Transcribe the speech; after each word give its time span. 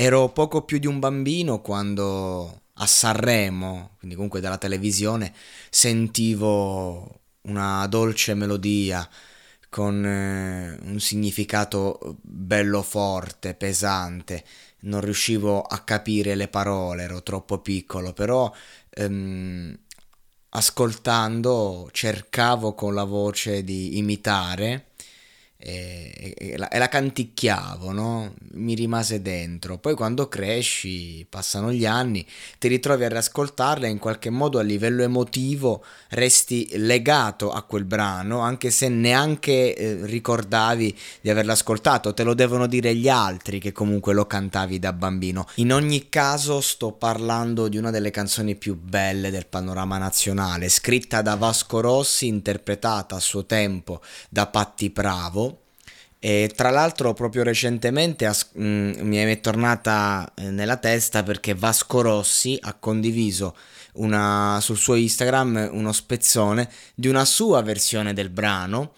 Ero 0.00 0.28
poco 0.28 0.62
più 0.62 0.78
di 0.78 0.86
un 0.86 1.00
bambino 1.00 1.60
quando 1.60 2.60
a 2.74 2.86
Sanremo, 2.86 3.96
quindi 3.98 4.14
comunque 4.14 4.38
dalla 4.38 4.56
televisione, 4.56 5.34
sentivo 5.70 7.22
una 7.48 7.84
dolce 7.88 8.34
melodia 8.34 9.08
con 9.68 10.04
eh, 10.06 10.78
un 10.84 11.00
significato 11.00 12.18
bello 12.22 12.82
forte, 12.82 13.54
pesante. 13.54 14.44
Non 14.82 15.00
riuscivo 15.00 15.62
a 15.62 15.80
capire 15.80 16.36
le 16.36 16.46
parole, 16.46 17.02
ero 17.02 17.24
troppo 17.24 17.58
piccolo, 17.58 18.12
però 18.12 18.52
ehm, 18.90 19.76
ascoltando 20.50 21.88
cercavo 21.90 22.72
con 22.74 22.94
la 22.94 23.02
voce 23.02 23.64
di 23.64 23.98
imitare 23.98 24.87
e, 25.60 26.34
e, 26.38 26.56
la, 26.56 26.68
e, 26.68 26.78
la, 26.78 26.88
canticchiavo, 26.88 27.90
no? 27.90 28.34
mi 28.52 28.74
rimase 28.74 29.20
dentro. 29.20 29.78
Poi 29.78 29.94
quando 29.94 30.28
cresci, 30.28 31.26
passano 31.28 31.72
gli 31.72 31.84
anni, 31.84 32.24
ti 32.58 32.68
ritrovi 32.68 33.04
a 33.04 33.08
riascoltarla 33.08 33.88
e 33.88 33.90
in 33.90 33.98
qualche 33.98 34.30
modo 34.30 34.60
a 34.60 34.62
livello 34.62 35.02
emotivo 35.02 35.84
resti 36.10 36.68
legato 36.74 37.50
a 37.50 37.62
quel 37.62 37.84
brano, 37.84 38.38
anche 38.38 38.70
se 38.70 38.88
neanche 38.88 39.74
eh, 39.74 39.98
ricordavi 40.06 40.96
di 41.22 41.28
averlo 41.28 41.52
ascoltato, 41.52 42.14
te 42.14 42.22
lo 42.22 42.34
devono 42.34 42.68
dire 42.68 42.94
gli 42.94 43.08
altri 43.08 43.58
che 43.58 43.72
comunque 43.72 44.14
lo 44.14 44.26
cantavi 44.26 44.78
da 44.78 44.92
bambino. 44.92 45.44
In 45.56 45.72
ogni 45.72 46.08
caso 46.08 46.60
sto 46.60 46.92
parlando 46.92 47.66
di 47.66 47.76
una 47.76 47.90
delle 47.90 48.12
canzoni 48.12 48.54
più 48.54 48.76
belle 48.76 49.30
del 49.30 49.46
panorama 49.46 49.98
nazionale, 49.98 50.68
scritta 50.68 51.20
da 51.20 51.34
Vasco 51.34 51.80
Rossi, 51.80 52.28
interpretata 52.28 53.16
a 53.16 53.20
suo 53.20 53.44
tempo 53.44 54.00
da 54.28 54.46
Patti 54.46 54.90
Pravo 54.90 55.47
e 56.20 56.50
tra 56.54 56.70
l'altro 56.70 57.14
proprio 57.14 57.42
recentemente 57.42 58.26
as- 58.26 58.50
mh, 58.52 59.00
mi 59.02 59.16
è 59.16 59.40
tornata 59.40 60.32
eh, 60.34 60.50
nella 60.50 60.76
testa 60.76 61.22
perché 61.22 61.54
Vasco 61.54 62.00
Rossi 62.00 62.58
ha 62.60 62.74
condiviso 62.74 63.56
una, 63.94 64.58
sul 64.60 64.76
suo 64.76 64.94
Instagram 64.94 65.70
uno 65.72 65.92
spezzone 65.92 66.68
di 66.94 67.08
una 67.08 67.24
sua 67.24 67.62
versione 67.62 68.12
del 68.12 68.30
brano 68.30 68.92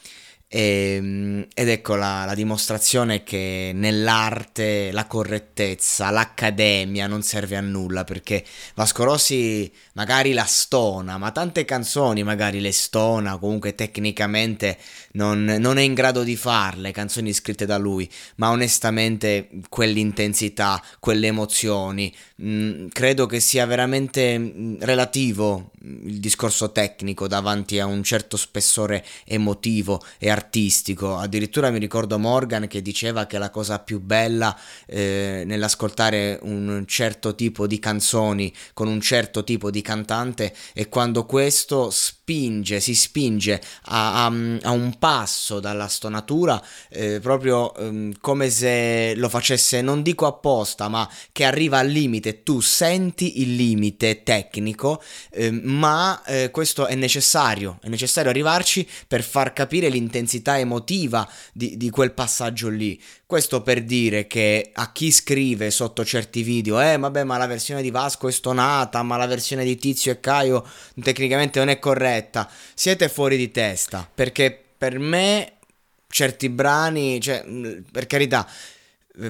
e, 0.52 0.96
ehm, 0.96 1.46
ed 1.54 1.68
ecco 1.68 1.94
la, 1.94 2.24
la, 2.24 2.34
dimostrazione 2.34 3.22
che 3.22 3.70
nell'arte 3.72 4.90
la 4.90 5.06
correttezza, 5.06 6.10
l'accademia 6.10 7.06
non 7.06 7.22
serve 7.22 7.56
a 7.56 7.60
nulla 7.60 8.02
perché 8.02 8.44
Vasco 8.74 9.04
Rossi 9.04 9.70
magari 9.92 10.32
la 10.32 10.44
stona, 10.44 11.18
ma 11.18 11.30
tante 11.30 11.64
canzoni 11.64 12.24
magari 12.24 12.60
le 12.60 12.72
stona, 12.72 13.38
comunque 13.38 13.76
tecnicamente 13.76 14.76
non, 15.12 15.44
non 15.44 15.78
è 15.78 15.82
in 15.82 15.94
grado 15.94 16.24
di 16.24 16.34
farle, 16.34 16.90
canzoni 16.90 17.32
scritte 17.32 17.64
da 17.64 17.78
lui, 17.78 18.10
ma 18.36 18.50
onestamente 18.50 19.48
quell'intensità, 19.68 20.82
quelle 20.98 21.28
emozioni, 21.28 22.12
mh, 22.36 22.50
mm, 22.50 22.86
credo 22.88 23.26
che 23.26 23.38
sia 23.38 23.66
veramente 23.66 24.36
mm, 24.36 24.76
relativo 24.80 25.70
il 25.82 26.18
discorso 26.18 26.72
tecnico 26.72 27.28
davanti 27.28 27.78
a 27.78 27.86
un 27.86 28.02
certo 28.02 28.36
spessore 28.36 29.04
emotivo 29.24 30.02
e 30.18 30.28
artistico 30.28 30.38
artistico. 30.40 31.16
Addirittura 31.16 31.70
mi 31.70 31.78
ricordo 31.78 32.18
Morgan 32.18 32.66
che 32.66 32.80
diceva 32.80 33.26
che 33.26 33.38
la 33.38 33.50
cosa 33.50 33.78
più 33.78 34.00
bella 34.00 34.56
eh, 34.86 35.42
nell'ascoltare 35.44 36.38
un 36.42 36.84
certo 36.86 37.34
tipo 37.34 37.66
di 37.66 37.78
canzoni 37.78 38.52
con 38.72 38.88
un 38.88 39.00
certo 39.00 39.44
tipo 39.44 39.70
di 39.70 39.82
cantante 39.82 40.54
è 40.72 40.88
quando 40.88 41.26
questo 41.26 41.90
spinge, 41.90 42.80
si 42.80 42.94
spinge 42.94 43.60
a, 43.84 44.24
a, 44.24 44.32
a 44.62 44.70
un 44.70 44.98
passo 44.98 45.60
dalla 45.60 45.88
stonatura, 45.88 46.62
eh, 46.88 47.20
proprio 47.20 47.74
eh, 47.74 48.14
come 48.20 48.48
se 48.48 49.14
lo 49.16 49.28
facesse, 49.28 49.82
non 49.82 50.02
dico 50.02 50.26
apposta, 50.26 50.88
ma 50.88 51.08
che 51.32 51.44
arriva 51.44 51.78
al 51.78 51.88
limite. 51.88 52.42
Tu 52.42 52.60
senti 52.60 53.42
il 53.42 53.54
limite 53.56 54.22
tecnico, 54.22 55.02
ehm, 55.32 55.60
ma 55.64 56.22
eh, 56.24 56.50
questo 56.50 56.86
è 56.86 56.94
necessario, 56.94 57.78
è 57.82 57.88
necessario 57.88 58.30
arrivarci 58.30 58.88
per 59.06 59.22
far 59.22 59.52
capire 59.52 59.88
l'intensità 59.88 60.29
l'intensità 60.30 60.58
emotiva 60.58 61.28
di, 61.52 61.76
di, 61.76 61.90
quel 61.90 62.12
passaggio 62.12 62.68
lì. 62.68 63.00
Questo 63.26 63.62
per 63.62 63.82
dire 63.82 64.26
che 64.26 64.70
a 64.72 64.92
chi 64.92 65.10
scrive 65.10 65.70
sotto 65.70 66.04
certi 66.04 66.42
video, 66.42 66.80
eh 66.80 66.96
vabbè 66.96 67.24
ma 67.24 67.36
la 67.36 67.46
versione 67.46 67.82
di 67.82 67.90
Vasco 67.90 68.28
è 68.28 68.32
stonata, 68.32 69.02
ma 69.02 69.16
la 69.16 69.26
versione 69.26 69.64
di 69.64 69.76
Tizio 69.76 70.12
e 70.12 70.20
Caio 70.20 70.64
tecnicamente 71.02 71.58
non 71.58 71.68
è 71.68 71.78
corretta, 71.78 72.48
siete 72.74 73.08
fuori 73.08 73.36
di 73.36 73.50
testa, 73.50 74.08
perché 74.12 74.56
per 74.78 74.98
me 74.98 75.54
certi 76.08 76.48
brani, 76.48 77.20
cioè 77.20 77.44
per 77.90 78.06
carità, 78.06 78.46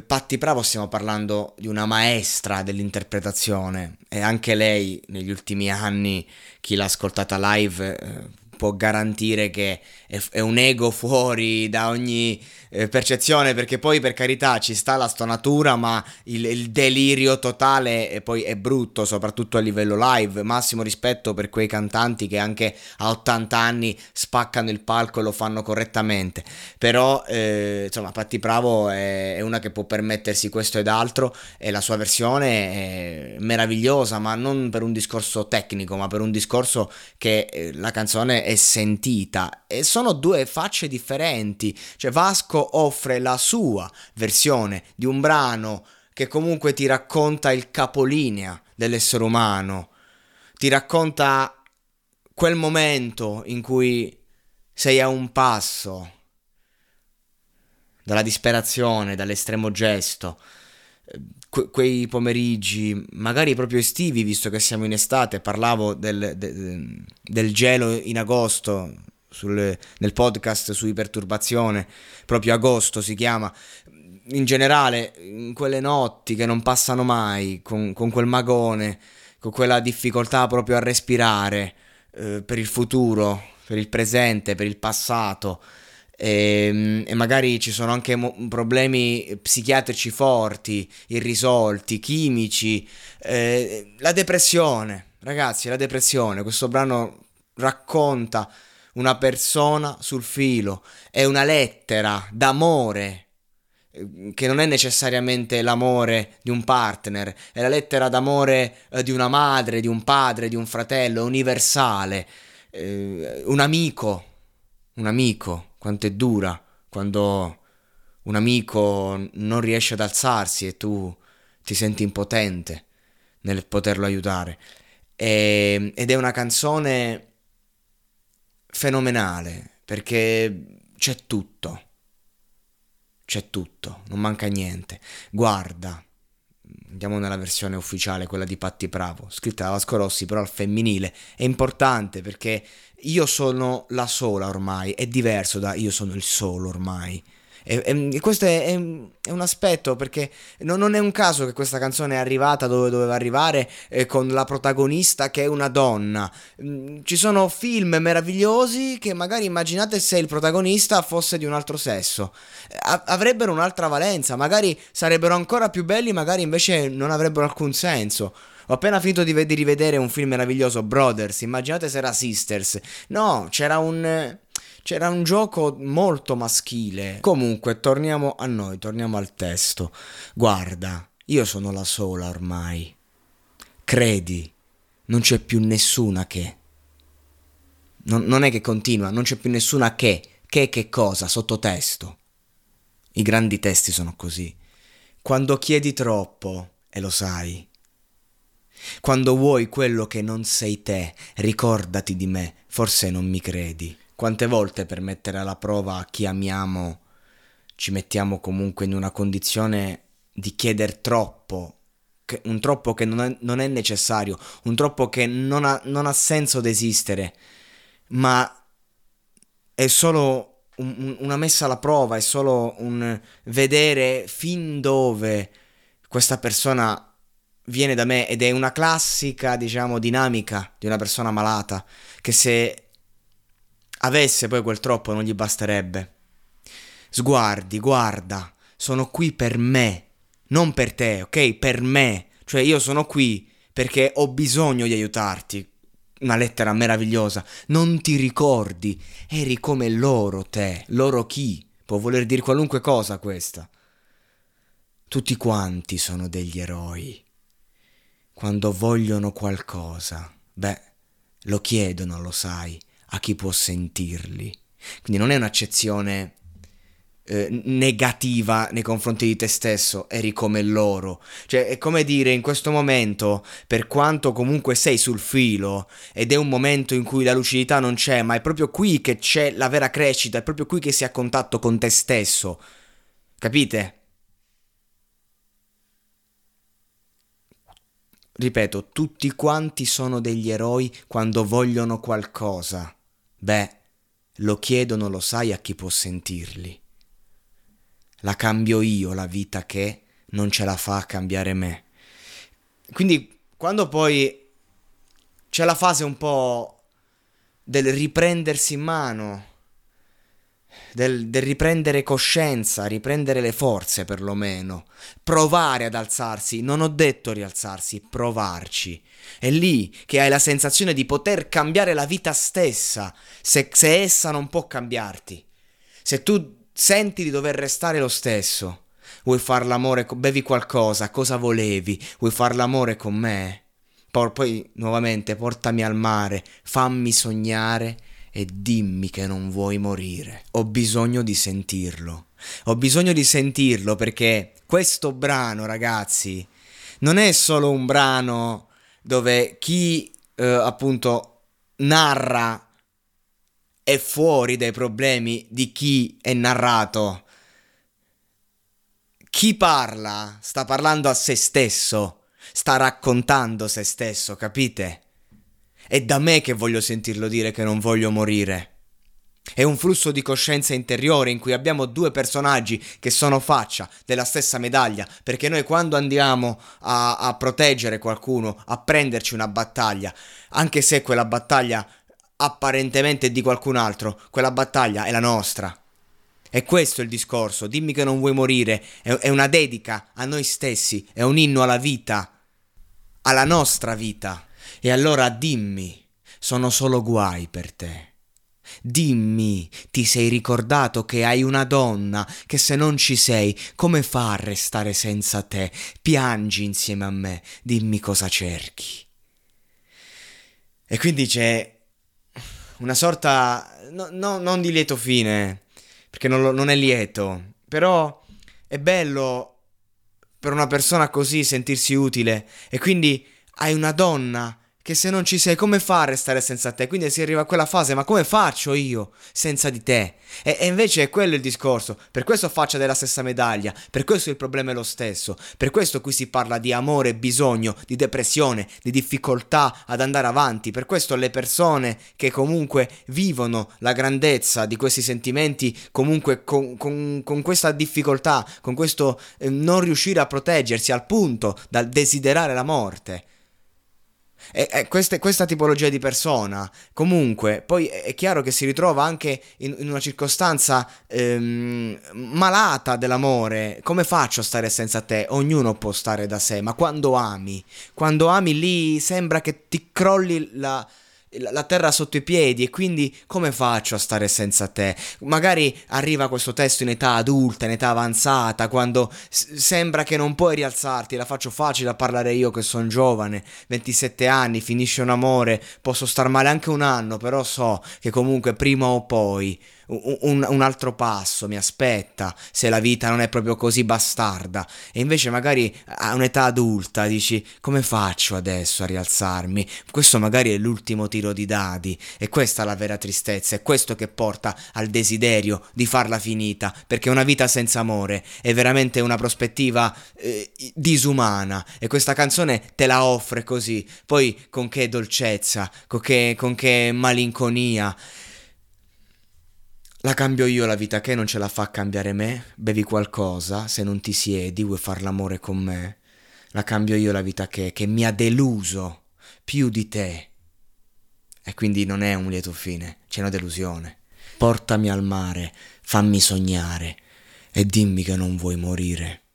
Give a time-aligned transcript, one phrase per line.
[0.07, 6.27] Patti Bravo stiamo parlando di una maestra dell'interpretazione e anche lei negli ultimi anni,
[6.61, 12.39] chi l'ha ascoltata live eh, può garantire che è, è un ego fuori da ogni
[12.69, 18.11] eh, percezione, perché poi per carità ci sta la stonatura, ma il, il delirio totale
[18.11, 20.43] e poi è brutto, soprattutto a livello live.
[20.43, 25.33] Massimo rispetto per quei cantanti che anche a 80 anni spaccano il palco e lo
[25.33, 26.45] fanno correttamente.
[26.77, 31.71] Però, eh, insomma, Patti Bravo è, è una che può permettersi questo ed altro e
[31.71, 36.93] la sua versione è meravigliosa, ma non per un discorso tecnico, ma per un discorso
[37.17, 41.77] che eh, la canzone è sentita e sono due facce differenti.
[41.97, 48.61] Cioè Vasco offre la sua versione di un brano che comunque ti racconta il capolinea
[48.75, 49.91] dell'essere umano,
[50.59, 51.63] ti racconta
[52.35, 54.17] quel momento in cui
[54.73, 56.13] sei a un passo
[58.03, 60.41] dalla disperazione, dall'estremo gesto,
[61.51, 67.53] que- quei pomeriggi, magari proprio estivi, visto che siamo in estate, parlavo del, de- del
[67.53, 68.95] gelo in agosto
[69.29, 71.87] sul, nel podcast su iperturbazione,
[72.25, 73.53] proprio agosto si chiama.
[74.33, 78.99] In generale, in quelle notti che non passano mai, con, con quel magone,
[79.41, 81.75] con quella difficoltà proprio a respirare
[82.13, 85.61] eh, per il futuro, per il presente, per il passato
[86.21, 92.87] e, ehm, e magari ci sono anche mo- problemi psichiatrici forti, irrisolti, chimici,
[93.21, 98.51] eh, la depressione, ragazzi, la depressione, questo brano racconta
[98.95, 103.27] una persona sul filo, è una lettera d'amore
[103.91, 109.11] eh, che non è necessariamente l'amore di un partner, è la lettera d'amore eh, di
[109.11, 112.27] una madre, di un padre, di un fratello, universale,
[112.71, 114.25] eh, un amico,
[114.95, 117.59] un amico quanto è dura quando
[118.25, 121.17] un amico non riesce ad alzarsi e tu
[121.65, 122.85] ti senti impotente
[123.43, 124.59] nel poterlo aiutare.
[125.17, 127.33] E, ed è una canzone
[128.67, 131.83] fenomenale perché c'è tutto.
[133.25, 135.01] C'è tutto, non manca niente.
[135.31, 136.05] Guarda,
[136.91, 141.15] andiamo nella versione ufficiale, quella di Patti Bravo, scritta da Vasco Rossi, però al femminile.
[141.37, 142.63] È importante perché
[143.03, 147.23] io sono la sola ormai, è diverso da io sono il solo ormai.
[147.71, 150.29] E, e questo è, è, è, un aspetto perché
[150.61, 154.27] no, non è un caso che questa canzone è arrivata dove doveva arrivare eh, con
[154.27, 156.29] la protagonista che è una donna.
[156.61, 161.77] Mm, ci sono film meravigliosi che magari immaginate se il protagonista fosse di un altro
[161.77, 162.35] sesso.
[162.81, 168.35] A- avrebbero un'altra valenza, magari sarebbero ancora più belli, magari invece non avrebbero alcun senso.
[168.67, 171.43] Ho appena finito di, di rivedere un film meraviglioso, Brothers.
[171.43, 172.81] Immaginate se era Sisters.
[173.09, 174.39] No, c'era un.
[174.91, 177.19] C'era un gioco molto maschile.
[177.21, 179.93] Comunque, torniamo a noi, torniamo al testo.
[180.35, 182.93] Guarda, io sono la sola ormai.
[183.85, 184.53] Credi,
[185.05, 186.57] non c'è più nessuna che.
[188.07, 190.41] Non, non è che continua, non c'è più nessuna che.
[190.45, 191.29] Che che cosa?
[191.29, 192.19] Sottotesto.
[193.13, 194.53] I grandi testi sono così.
[195.23, 197.65] Quando chiedi troppo, e lo sai,
[199.01, 203.97] quando vuoi quello che non sei te, ricordati di me, forse non mi credi.
[204.21, 207.01] Quante volte per mettere alla prova chi amiamo
[207.75, 211.79] ci mettiamo comunque in una condizione di chiedere troppo,
[212.43, 216.13] un troppo che non è, non è necessario, un troppo che non ha, non ha
[216.13, 217.33] senso d'esistere,
[218.09, 218.63] ma
[219.73, 225.51] è solo un, una messa alla prova, è solo un vedere fin dove
[226.09, 227.11] questa persona
[227.69, 231.83] viene da me ed è una classica, diciamo, dinamica di una persona malata
[232.21, 232.85] che se
[234.01, 236.15] avesse poi quel troppo non gli basterebbe.
[237.09, 240.07] Sguardi, guarda, sono qui per me,
[240.49, 241.55] non per te, ok?
[241.55, 242.27] Per me.
[242.45, 245.69] Cioè io sono qui perché ho bisogno di aiutarti.
[246.21, 247.45] Una lettera meravigliosa.
[247.69, 249.01] Non ti ricordi?
[249.29, 250.85] Eri come loro te.
[250.89, 251.67] Loro chi?
[251.85, 253.69] Può voler dire qualunque cosa questa.
[255.09, 257.25] Tutti quanti sono degli eroi
[258.41, 260.81] quando vogliono qualcosa, beh,
[261.43, 262.81] lo chiedono, lo sai,
[263.11, 264.53] a chi può sentirli.
[265.03, 266.35] Quindi non è un'accezione
[267.31, 271.23] eh, negativa nei confronti di te stesso, eri come loro.
[271.47, 276.37] Cioè, è come dire in questo momento, per quanto comunque sei sul filo ed è
[276.37, 279.69] un momento in cui la lucidità non c'è, ma è proprio qui che c'è la
[279.69, 282.61] vera crescita, è proprio qui che sei a contatto con te stesso.
[283.39, 283.95] Capite?
[288.33, 292.93] Ripeto, tutti quanti sono degli eroi quando vogliono qualcosa.
[293.43, 293.77] Beh,
[294.37, 296.79] lo chiedono, lo sai a chi può sentirli.
[298.21, 300.03] La cambio io la vita che
[300.33, 301.85] non ce la fa a cambiare me.
[302.93, 304.47] Quindi quando poi
[305.49, 306.83] c'è la fase un po'
[307.65, 309.45] del riprendersi in mano,
[310.93, 314.87] del, del, riprendere coscienza, riprendere le forze perlomeno,
[315.23, 319.03] provare ad alzarsi, non ho detto rialzarsi, provarci.
[319.39, 324.31] È lì che hai la sensazione di poter cambiare la vita stessa, se, se essa
[324.31, 325.45] non può cambiarti.
[326.03, 328.87] Se tu senti di dover restare lo stesso,
[329.25, 333.65] vuoi far l'amore, bevi qualcosa, cosa volevi, vuoi far l'amore con me?
[334.11, 337.97] Poi nuovamente portami al mare, fammi sognare
[338.31, 340.45] e dimmi che non vuoi morire.
[340.53, 342.27] Ho bisogno di sentirlo.
[342.65, 346.47] Ho bisogno di sentirlo perché questo brano, ragazzi,
[347.01, 348.69] non è solo un brano
[349.03, 351.43] dove chi eh, appunto
[351.77, 352.69] narra
[353.83, 357.25] è fuori dai problemi di chi è narrato.
[359.29, 365.10] Chi parla sta parlando a se stesso, sta raccontando se stesso, capite?
[365.91, 368.77] È da me che voglio sentirlo dire che non voglio morire.
[369.53, 374.25] È un flusso di coscienza interiore in cui abbiamo due personaggi che sono faccia della
[374.25, 380.15] stessa medaglia, perché noi quando andiamo a, a proteggere qualcuno, a prenderci una battaglia,
[380.51, 381.85] anche se quella battaglia
[382.37, 385.77] apparentemente è di qualcun altro, quella battaglia è la nostra.
[386.49, 390.25] E questo è il discorso, dimmi che non vuoi morire, è, è una dedica a
[390.25, 392.31] noi stessi, è un inno alla vita,
[393.23, 394.45] alla nostra vita.
[394.81, 396.07] E allora dimmi,
[396.39, 398.09] sono solo guai per te.
[398.83, 404.33] Dimmi, ti sei ricordato che hai una donna, che se non ci sei, come fa
[404.33, 405.73] a restare senza te?
[406.01, 409.05] Piangi insieme a me, dimmi cosa cerchi.
[410.87, 411.79] E quindi c'è
[412.79, 415.63] una sorta, no, no, non di lieto fine,
[416.09, 418.25] perché non, non è lieto, però
[418.67, 419.59] è bello
[420.39, 425.39] per una persona così sentirsi utile e quindi hai una donna che se non ci
[425.39, 426.87] sei come fa a restare senza te?
[426.87, 430.15] Quindi si arriva a quella fase, ma come faccio io senza di te?
[430.43, 434.31] E, e, invece è quello il discorso, per questo faccia della stessa medaglia, per questo
[434.31, 438.67] il problema è lo stesso, per questo qui si parla di amore, bisogno, di depressione,
[438.83, 444.77] di difficoltà ad andare avanti, per questo le persone che comunque vivono la grandezza di
[444.77, 450.93] questi sentimenti, comunque con, con, con questa difficoltà, con questo eh, non riuscire a proteggersi
[450.93, 453.25] al punto dal desiderare la morte,
[454.53, 459.41] e, e queste, questa tipologia di persona, comunque, poi è chiaro che si ritrova anche
[459.59, 463.81] in, in una circostanza ehm, malata dell'amore.
[463.83, 465.27] Come faccio a stare senza te?
[465.31, 467.63] Ognuno può stare da sé, ma quando ami,
[467.95, 470.87] quando ami lì sembra che ti crolli la
[471.39, 474.97] la terra sotto i piedi e quindi come faccio a stare senza te?
[475.21, 480.35] Magari arriva questo testo in età adulta, in età avanzata, quando s- sembra che non
[480.35, 485.11] puoi rialzarti, la faccio facile a parlare io che sono giovane, 27 anni, finisce un
[485.11, 489.59] amore, posso star male anche un anno, però so che comunque prima o poi
[489.91, 494.67] un, un, altro passo mi aspetta se la vita non è proprio così bastarda.
[494.93, 499.67] E invece magari a un'età adulta dici come faccio adesso a rialzarmi?
[499.91, 501.99] Questo magari è l'ultimo tiro di dadi.
[502.19, 506.75] E questa è la vera tristezza è questo che porta al desiderio di farla finita
[506.87, 511.65] perché una vita senza amore è veramente una prospettiva eh, disumana.
[511.79, 516.91] E questa canzone te la offre così poi con che dolcezza con che, con che
[516.93, 517.97] malinconia
[520.11, 522.47] la cambio io la vita che non ce la fa cambiare me?
[522.57, 525.99] Bevi qualcosa, se non ti siedi, vuoi far l'amore con me?
[526.49, 529.05] La cambio io la vita che, che mi ha deluso
[529.45, 530.31] più di te.
[531.45, 533.99] E quindi non è un lieto fine, c'è una delusione.
[534.37, 536.97] Portami al mare, fammi sognare
[537.53, 539.27] e dimmi che non vuoi morire.